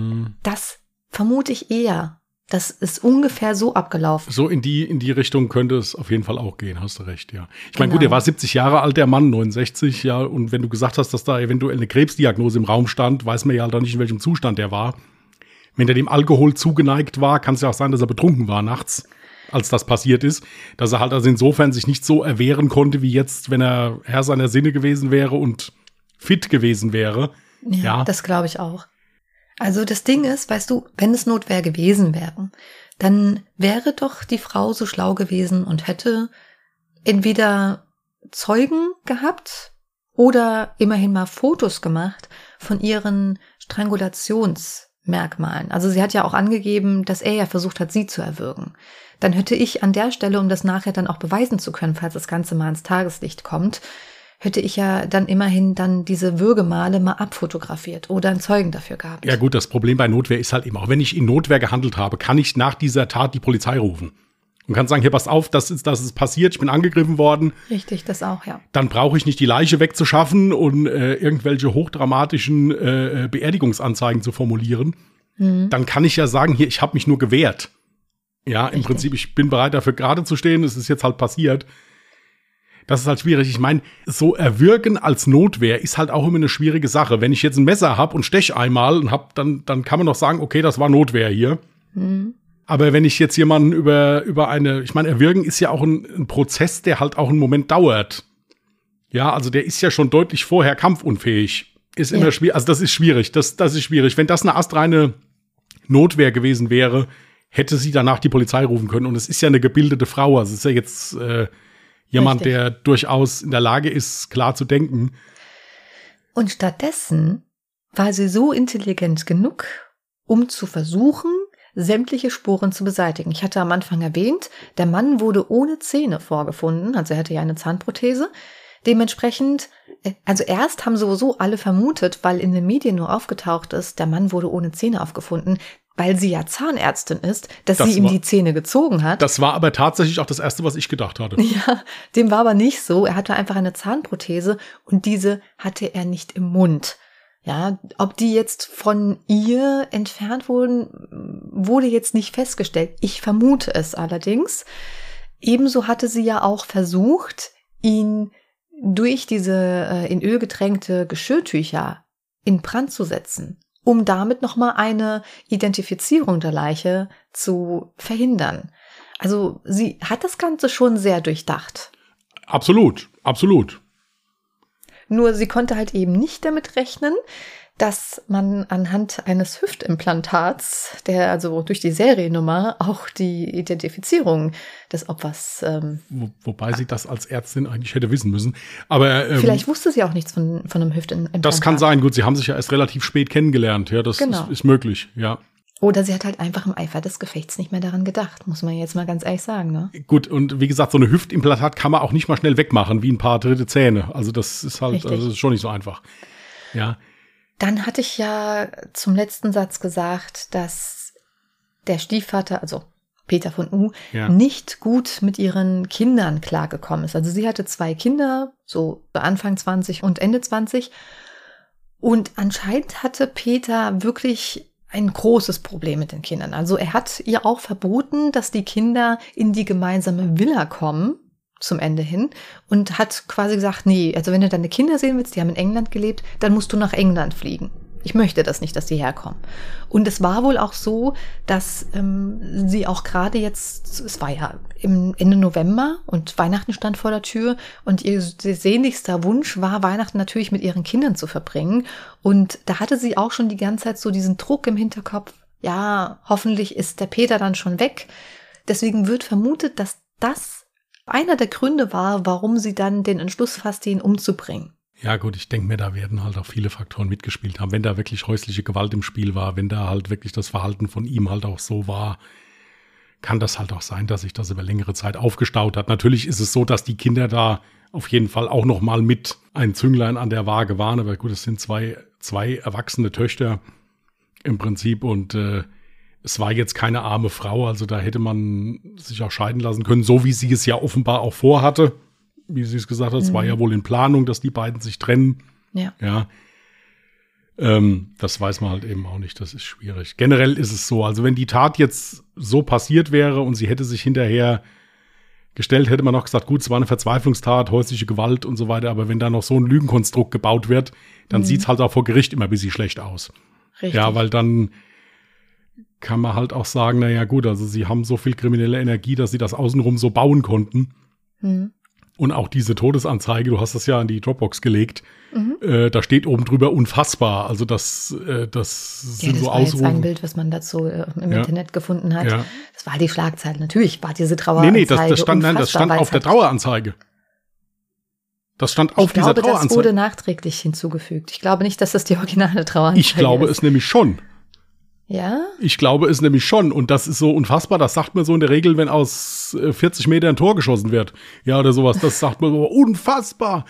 [0.43, 0.77] das
[1.09, 2.18] vermute ich eher.
[2.49, 4.33] Das ist ungefähr so abgelaufen.
[4.33, 7.03] So in die, in die Richtung könnte es auf jeden Fall auch gehen, hast du
[7.03, 7.47] recht, ja.
[7.71, 7.99] Ich meine, Genau.
[7.99, 11.13] gut, er war 70 Jahre alt, der Mann, 69, ja, und wenn du gesagt hast,
[11.13, 13.99] dass da eventuell eine Krebsdiagnose im Raum stand, weiß man ja halt auch nicht, in
[13.99, 14.95] welchem Zustand er war.
[15.75, 18.61] Wenn er dem Alkohol zugeneigt war, kann es ja auch sein, dass er betrunken war
[18.63, 19.07] nachts,
[19.51, 20.43] als das passiert ist.
[20.75, 24.23] Dass er halt also insofern sich nicht so erwehren konnte, wie jetzt, wenn er Herr
[24.23, 25.71] seiner Sinne gewesen wäre und
[26.17, 27.31] fit gewesen wäre.
[27.61, 28.03] Ja, Ja.
[28.03, 28.87] das glaube ich auch.
[29.59, 32.49] Also das Ding ist, weißt du, wenn es Notwehr gewesen wäre,
[32.97, 36.29] dann wäre doch die Frau so schlau gewesen und hätte
[37.03, 37.85] entweder
[38.31, 39.73] Zeugen gehabt
[40.13, 45.71] oder immerhin mal Fotos gemacht von ihren Strangulationsmerkmalen.
[45.71, 48.73] Also sie hat ja auch angegeben, dass er ja versucht hat, sie zu erwürgen.
[49.19, 52.13] Dann hätte ich an der Stelle, um das nachher dann auch beweisen zu können, falls
[52.13, 53.81] das Ganze mal ins Tageslicht kommt,
[54.39, 59.25] hätte ich ja dann immerhin dann diese Würgemale mal abfotografiert oder einen Zeugen dafür gehabt.
[59.25, 61.97] Ja gut, das Problem bei Notwehr ist halt eben, auch wenn ich in Notwehr gehandelt
[61.97, 64.13] habe, kann ich nach dieser Tat die Polizei rufen.
[64.67, 67.53] Und kann sagen, hier, pass auf, das ist, das ist passiert, ich bin angegriffen worden.
[67.69, 68.61] Richtig, das auch, ja.
[68.71, 74.95] Dann brauche ich nicht die Leiche wegzuschaffen und äh, irgendwelche hochdramatischen äh, Beerdigungsanzeigen zu formulieren.
[75.41, 77.69] Dann kann ich ja sagen, hier, ich habe mich nur gewehrt.
[78.45, 78.85] Ja, im Richtig.
[78.85, 81.65] Prinzip, ich bin bereit dafür gerade zu stehen, es ist jetzt halt passiert.
[82.89, 83.47] Das ist halt schwierig.
[83.47, 87.21] Ich meine, so erwürgen als Notwehr ist halt auch immer eine schwierige Sache.
[87.21, 90.07] Wenn ich jetzt ein Messer habe und stech einmal und hab, dann, dann kann man
[90.07, 91.59] noch sagen, okay, das war Notwehr hier.
[92.65, 96.07] Aber wenn ich jetzt jemanden über, über eine, ich meine, erwürgen ist ja auch ein,
[96.17, 98.25] ein Prozess, der halt auch einen Moment dauert.
[99.11, 101.75] Ja, also der ist ja schon deutlich vorher kampfunfähig.
[101.95, 102.31] Ist immer Ja.
[102.31, 104.17] schwierig, also das ist schwierig, das, das ist schwierig.
[104.17, 105.13] Wenn das eine astreine
[105.87, 107.07] Notwehr gewesen wäre,
[107.49, 109.05] hätte sie danach die Polizei rufen können.
[109.05, 111.45] Und es ist ja eine gebildete Frau, also es ist ja jetzt äh,
[112.09, 112.53] jemand, Richtig.
[112.53, 115.11] der durchaus in der Lage ist, klar zu denken.
[116.33, 117.43] Und stattdessen
[117.93, 119.65] war sie so intelligent genug,
[120.25, 121.31] um zu versuchen,
[121.75, 123.31] sämtliche Spuren zu beseitigen.
[123.31, 127.41] Ich hatte am Anfang erwähnt, der Mann wurde ohne Zähne vorgefunden, also er hatte ja
[127.41, 128.31] eine Zahnprothese.
[128.85, 129.69] Dementsprechend,
[130.03, 134.07] äh, also erst haben sowieso alle vermutet, weil in den Medien nur aufgetaucht ist, der
[134.07, 135.57] Mann wurde ohne Zähne aufgefunden,
[135.99, 139.21] weil sie ja Zahnärztin ist, dass Das sie ihm war- die Zähne gezogen hat.
[139.21, 141.35] Das war aber tatsächlich auch das Erste, was ich gedacht hatte.
[141.41, 141.83] Ja,
[142.15, 143.05] dem war aber nicht so.
[143.05, 146.97] Er hatte einfach eine Zahnprothese und diese hatte er nicht im Mund.
[147.43, 150.89] Ja, ob die jetzt von ihr entfernt wurden,
[151.51, 152.97] wurde jetzt nicht festgestellt.
[153.01, 154.65] Ich vermute es allerdings.
[155.39, 158.31] Ebenso hatte sie ja auch versucht, ihn
[158.83, 159.53] durch diese
[159.89, 162.03] äh, in Öl getränkte Geschirrtücher
[162.45, 168.71] in Brand zu setzen, um damit nochmal eine Identifizierung der Leiche zu verhindern.
[169.19, 171.91] Also sie hat das Ganze schon sehr durchdacht.
[172.45, 173.81] Absolut, absolut.
[175.07, 177.13] Nur sie konnte halt eben nicht damit rechnen,
[177.79, 184.51] dass man anhand eines Hüftimplantats, der also durch die Seriennummer auch die Identifizierung
[184.91, 188.55] des Opfers, ähm, Wo, wobei sie das als Ärztin eigentlich hätte wissen müssen.
[188.87, 191.43] Aber ähm, vielleicht wusste sie auch nichts von, von einem Hüftimplantat.
[191.45, 192.01] das kann sein.
[192.01, 193.89] Gut, sie haben sich ja erst relativ spät kennengelernt.
[193.91, 194.43] Ja, das Genau.
[194.43, 195.07] ist, ist möglich.
[195.15, 195.39] Ja,
[195.79, 198.73] Oder sie hat halt einfach im Eifer des Gefechts nicht mehr daran gedacht, muss man
[198.73, 199.89] jetzt mal ganz ehrlich sagen, ne?
[200.07, 200.27] gut.
[200.27, 203.17] Und wie gesagt, so eine Hüftimplantat kann man auch nicht mal schnell wegmachen, wie ein
[203.17, 204.13] paar dritte Zähne.
[204.13, 205.11] Also das ist halt, Richtig.
[205.11, 206.01] also das ist schon nicht so einfach.
[206.73, 206.97] Ja,
[207.59, 211.13] Dann hatte ich ja zum letzten Satz gesagt, dass
[211.87, 212.83] der Stiefvater, also
[213.27, 214.27] Peter von U, Ja.
[214.27, 217.15] nicht gut mit ihren Kindern klargekommen ist.
[217.15, 220.91] Also sie hatte zwei Kinder, so Anfang 20 und Ende 20.
[221.99, 226.53] Und anscheinend hatte Peter wirklich ein großes Problem mit den Kindern.
[226.53, 231.19] Also er hat ihr auch verboten, dass die Kinder in die gemeinsame Villa kommen
[231.59, 232.29] zum Ende hin
[232.69, 235.55] und hat quasi gesagt, nee, also wenn du deine Kinder sehen willst, die haben in
[235.55, 237.71] England gelebt, dann musst du nach England fliegen.
[238.03, 239.37] Ich möchte das nicht, dass die herkommen.
[239.89, 244.53] Und es war wohl auch so, dass ähm, sie auch gerade jetzt, es war ja
[244.79, 250.17] im Ende November und Weihnachten stand vor der Tür und ihr sehnlichster Wunsch war, Weihnachten
[250.17, 251.85] natürlich mit ihren Kindern zu verbringen.
[252.21, 256.19] Und da hatte sie auch schon die ganze Zeit so diesen Druck im Hinterkopf, ja,
[256.23, 258.07] hoffentlich ist der Peter dann schon weg.
[258.69, 260.58] Deswegen wird vermutet, dass das
[261.13, 264.73] einer der Gründe war, warum sie dann den Entschluss fasste, ihn umzubringen.
[265.01, 267.71] Ja, gut, ich denke mir, da werden halt auch viele Faktoren mitgespielt haben.
[267.71, 271.05] Wenn da wirklich häusliche Gewalt im Spiel war, wenn da halt wirklich das Verhalten von
[271.05, 272.19] ihm halt auch so war,
[273.21, 275.87] kann das halt auch sein, dass sich das über längere Zeit aufgestaut hat.
[275.87, 279.37] Natürlich ist es so, dass die Kinder da auf jeden Fall auch noch mal mit
[279.53, 280.99] ein Zünglein an der Waage waren.
[280.99, 283.59] Aber gut, es sind zwei, zwei erwachsene Töchter
[284.43, 285.63] im Prinzip und äh,
[286.23, 287.67] es war jetzt keine arme Frau.
[287.67, 291.21] Also da hätte man sich auch scheiden lassen können, so wie sie es ja offenbar
[291.21, 291.93] auch vorhatte.
[292.47, 294.97] Wie sie es gesagt hat, es war ja wohl in Planung, dass die beiden sich
[294.99, 295.43] trennen.
[295.73, 295.93] Ja.
[296.01, 296.27] Ja.
[297.59, 299.39] Ähm, das weiß man halt eben auch nicht.
[299.39, 300.17] Das ist schwierig.
[300.17, 303.83] Generell ist es so, also wenn die Tat jetzt so passiert wäre und sie hätte
[303.83, 304.63] sich hinterher
[305.55, 308.89] gestellt, hätte man noch gesagt, gut, es war eine Verzweiflungstat, häusliche Gewalt und so weiter,
[308.89, 310.93] aber wenn da noch so ein Lügenkonstrukt gebaut wird,
[311.27, 313.31] dann sieht's halt auch vor Gericht immer ein bisschen schlecht aus.
[313.81, 313.93] Richtig.
[313.93, 314.71] Ja, weil dann
[315.99, 319.15] kann man halt auch sagen, na ja, gut, also sie haben so viel kriminelle Energie,
[319.15, 320.89] dass sie das außenrum so bauen konnten.
[321.41, 321.71] Hm.
[322.17, 325.57] Und auch diese Todesanzeige, du hast das ja in die Dropbox gelegt, Mhm.
[325.61, 327.47] äh, da steht oben drüber unfassbar.
[327.47, 330.01] Also das, äh, das Ja, sind das so war jetzt ein Ausrufe.
[330.01, 331.37] Bild, was man dazu äh, im Ja.
[331.37, 332.25] Internet gefunden hat.
[332.31, 332.43] Ja.
[332.73, 333.59] Das war die Schlagzeile.
[333.59, 336.95] Natürlich war diese Nee, Traueranzeige nee, das, das stand, nein, das stand auf der Traueranzeige.
[338.57, 339.93] Das stand auf Ich dieser glaube, das wurde Traueranzeige.
[339.93, 341.31] nachträglich hinzugefügt.
[341.31, 343.51] Ich glaube nicht, dass das die originale Traueranzeige Ich glaube ist.
[343.51, 344.17] es nämlich schon.
[345.09, 345.41] Ja?
[345.59, 346.71] Ich glaube es nämlich schon.
[346.71, 347.79] Und das ist so unfassbar.
[347.79, 350.91] Das sagt man so in der Regel, wenn aus äh, 40 Metern ein Tor geschossen
[350.91, 351.13] wird.
[351.43, 351.97] Ja, oder sowas.
[351.99, 353.65] Das sagt man so unfassbar.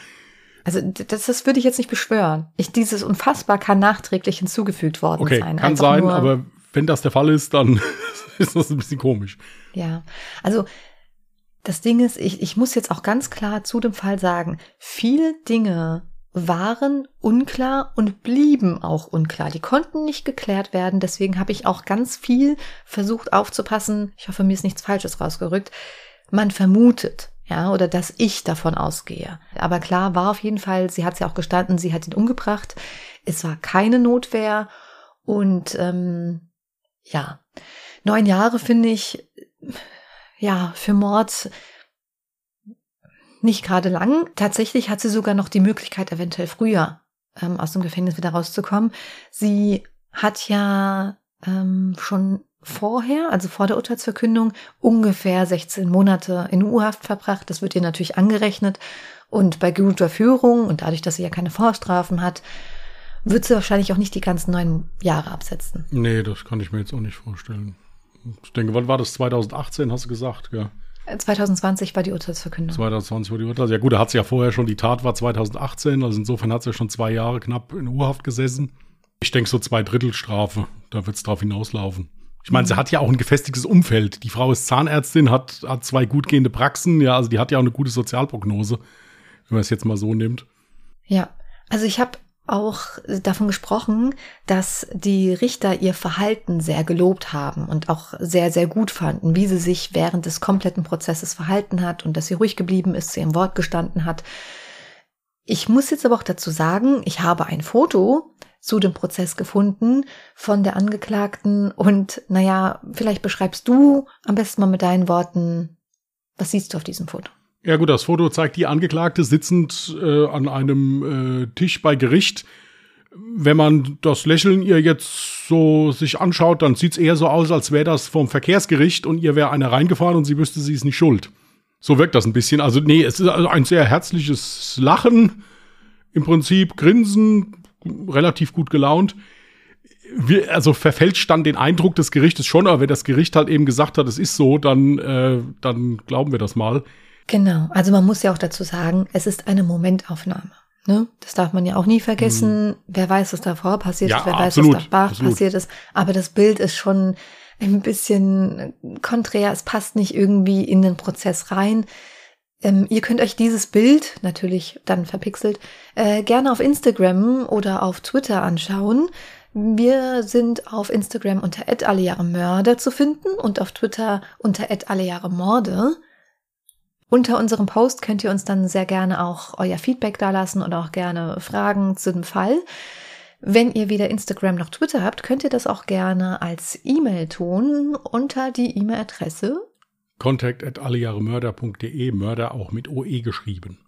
[0.65, 2.47] Also das, das würde ich jetzt nicht beschwören.
[2.57, 5.55] Ich, dieses Unfassbar kann nachträglich hinzugefügt worden Okay, sein.
[5.55, 7.79] kann Einfach sein, aber wenn das der Fall ist, dann
[8.37, 9.37] ist das ein bisschen komisch.
[9.73, 10.03] Ja,
[10.43, 10.65] also
[11.63, 15.35] das Ding ist, ich, ich muss jetzt auch ganz klar zu dem Fall sagen, viele
[15.47, 16.08] Dinge
[16.47, 19.49] waren unklar und blieben auch unklar.
[19.49, 20.99] Die konnten nicht geklärt werden.
[20.99, 24.13] Deswegen habe ich auch ganz viel versucht aufzupassen.
[24.17, 25.71] Ich hoffe, mir ist nichts Falsches rausgerückt.
[26.31, 29.39] Man vermutet, ja, oder dass ich davon ausgehe.
[29.55, 32.13] Aber klar war auf jeden Fall, sie hat es ja auch gestanden, sie hat ihn
[32.13, 32.75] umgebracht.
[33.25, 34.69] Es war keine Notwehr
[35.23, 36.51] und ähm,
[37.03, 37.39] ja,
[38.03, 39.27] neun Jahre finde ich
[40.37, 41.49] ja für Mord
[43.43, 44.29] nicht gerade lang.
[44.35, 47.01] Tatsächlich hat sie sogar noch die Möglichkeit, eventuell früher
[47.41, 48.91] ähm, aus dem Gefängnis wieder rauszukommen.
[49.31, 57.05] Sie hat ja ähm, schon vorher, also vor der Urteilsverkündung, ungefähr 16 Monate in U-Haft
[57.05, 57.49] verbracht.
[57.49, 58.79] Das wird ihr natürlich angerechnet.
[59.29, 62.41] Und bei guter Führung und dadurch, dass sie ja keine Vorstrafen hat,
[63.23, 65.85] wird sie wahrscheinlich auch nicht die ganzen neun Jahre absetzen.
[65.91, 67.75] Nee, das kann ich mir jetzt auch nicht vorstellen.
[68.43, 69.13] Ich denke, wann war das?
[69.13, 70.71] 2018, hast du gesagt, ja.
[71.17, 72.75] 2020 war die Urteilsverkündung.
[72.75, 73.73] 2020 war die Urteilsverkündung.
[73.73, 76.63] Ja gut, da hat sie ja vorher schon, die Tat war 2018, also insofern hat
[76.63, 78.71] sie ja schon zwei Jahre knapp in Urhaft gesessen.
[79.21, 82.09] Ich denke so zwei Drittel Strafe, da wird es drauf hinauslaufen.
[82.43, 82.67] Ich meine, mhm.
[82.67, 84.23] sie hat ja auch ein gefestigtes Umfeld.
[84.23, 87.57] Die Frau ist Zahnärztin, hat, hat zwei gut gehende Praxen, ja, also die hat ja
[87.57, 90.45] auch eine gute Sozialprognose, wenn man es jetzt mal so nimmt.
[91.05, 91.29] Ja,
[91.69, 92.17] also ich habe
[92.51, 98.67] auch davon gesprochen, dass die Richter ihr Verhalten sehr gelobt haben und auch sehr, sehr
[98.67, 102.55] gut fanden, wie sie sich während des kompletten Prozesses verhalten hat und dass sie ruhig
[102.55, 104.23] geblieben ist, zu ihrem Wort gestanden hat.
[105.45, 110.05] Ich muss jetzt aber auch dazu sagen, ich habe ein Foto zu dem Prozess gefunden
[110.35, 115.77] von der Angeklagten und naja, vielleicht beschreibst du am besten mal mit deinen Worten,
[116.37, 117.31] was siehst du auf diesem Foto?
[117.63, 122.45] Ja gut, das Foto zeigt die Angeklagte sitzend äh, an einem äh, Tisch bei Gericht.
[123.35, 127.51] Wenn man das Lächeln ihr jetzt so sich anschaut, dann sieht es eher so aus,
[127.51, 130.85] als wäre das vom Verkehrsgericht und ihr wäre einer reingefahren und sie wüsste, sie ist
[130.85, 131.31] nicht schuld.
[131.81, 132.61] So wirkt das ein bisschen.
[132.61, 135.43] Also nee, es ist also ein sehr herzliches Lachen.
[136.13, 137.57] Im Prinzip Grinsen,
[138.07, 139.15] relativ gut gelaunt.
[140.15, 143.65] Wir, also verfälscht dann den Eindruck des Gerichtes schon, aber wenn das Gericht halt eben
[143.65, 146.83] gesagt hat, es ist so, dann, äh, dann glauben wir das mal.
[147.29, 150.51] Genau, also man muss ja auch dazu sagen, es ist eine Momentaufnahme.
[150.87, 151.07] Ne?
[151.19, 152.69] Das darf man ja auch nie vergessen.
[152.69, 152.75] Hm.
[152.87, 155.69] Wer weiß, was davor passiert ja, ist, wer absolut, weiß, was danach passiert ist.
[155.93, 157.15] Aber das Bild ist schon
[157.61, 159.51] ein bisschen konträr.
[159.51, 161.85] Es passt nicht irgendwie in den Prozess rein.
[162.63, 165.59] Ähm, ihr könnt euch dieses Bild, natürlich dann verpixelt,
[165.93, 169.09] äh, gerne auf Instagram oder auf Twitter anschauen.
[169.53, 171.63] Wir sind auf Instagram unter
[172.23, 174.67] Mörder zu finden und auf Twitter unter
[175.29, 175.95] Morde.
[177.09, 180.91] Unter unserem Post könnt ihr uns dann sehr gerne auch euer Feedback dalassen und auch
[180.91, 182.55] gerne Fragen zu dem Fall.
[183.41, 187.95] Wenn ihr weder Instagram noch Twitter habt, könnt ihr das auch gerne als E-Mail tun
[187.95, 189.69] unter die E-Mail-Adresse
[190.19, 193.79] contact at allejahremörder.de, Mörder auch mit OE geschrieben.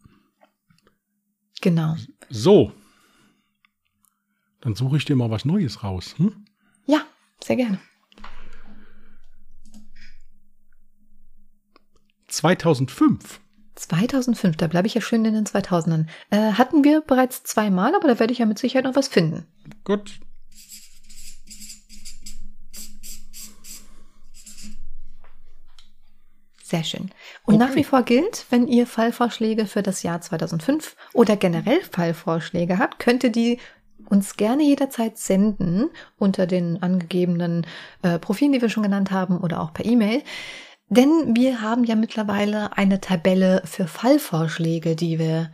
[1.61, 1.95] Genau.
[2.29, 2.71] So.
[4.61, 6.15] Dann suche ich dir mal was Neues raus.
[6.17, 6.45] Hm?
[6.85, 7.01] Ja,
[7.43, 7.79] sehr gerne.
[12.31, 13.39] 2005.
[13.75, 16.07] 2005, da bleibe ich ja schön in den 2000ern.
[16.29, 19.47] Äh, hatten wir bereits zweimal, aber da werde ich ja mit Sicherheit noch was finden.
[19.83, 20.19] Gut.
[26.63, 27.11] Sehr schön.
[27.43, 27.65] Und okay.
[27.65, 32.99] nach wie vor gilt, wenn ihr Fallvorschläge für das Jahr 2005 oder generell Fallvorschläge habt,
[32.99, 33.59] könnt ihr die
[34.07, 37.65] uns gerne jederzeit senden unter den angegebenen
[38.03, 40.23] äh, Profilen, die wir schon genannt haben oder auch per E-Mail.
[40.91, 45.53] Denn wir haben ja mittlerweile eine Tabelle für Fallvorschläge, die wir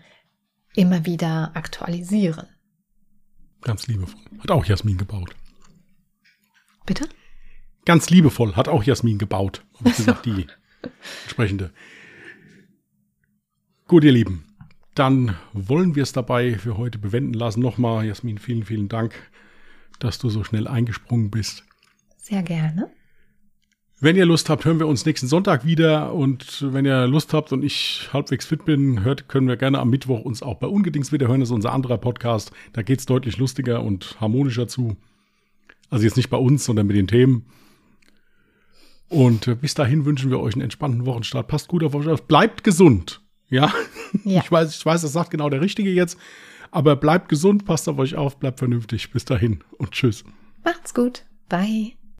[0.76, 2.47] immer wieder aktualisieren.
[3.62, 4.19] Ganz liebevoll.
[4.39, 5.36] Hat auch Jasmin gebaut.
[6.88, 7.08] Bitte?
[7.86, 9.63] Ganz liebevoll hat auch Jasmin gebaut.
[9.84, 10.47] Gesagt, die
[11.26, 11.71] entsprechende.
[13.88, 14.56] Gut, ihr Lieben.
[14.95, 17.62] Dann wollen wir es dabei für heute bewenden lassen.
[17.62, 19.13] Nochmal, Jasmin, vielen, vielen Dank,
[20.00, 21.63] dass du so schnell eingesprungen bist.
[22.17, 22.89] Sehr gerne.
[23.99, 26.13] Wenn ihr Lust habt, hören wir uns nächsten Sonntag wieder.
[26.13, 29.89] Und wenn ihr Lust habt und ich halbwegs fit bin, hört, können wir gerne am
[29.89, 31.39] Mittwoch uns auch bei Ungedings wieder hören.
[31.39, 32.51] Das ist unser anderer Podcast.
[32.73, 34.97] Da geht es deutlich lustiger und harmonischer zu.
[35.89, 37.47] Also jetzt nicht bei uns, sondern mit den Themen.
[39.10, 41.47] Und äh, bis dahin wünschen wir euch einen entspannten Wochenstart.
[41.47, 42.27] Passt gut auf euch auf.
[42.27, 43.21] Bleibt gesund.
[43.49, 43.73] Ja?
[44.25, 44.41] ja.
[44.43, 46.19] Ich weiß, ich weiß, das sagt genau der Richtige jetzt.
[46.69, 49.12] Aber bleibt gesund, passt auf euch auf, bleibt vernünftig.
[49.12, 50.23] Bis dahin und tschüss.
[50.63, 51.25] Macht's gut.
[51.49, 51.93] Bye.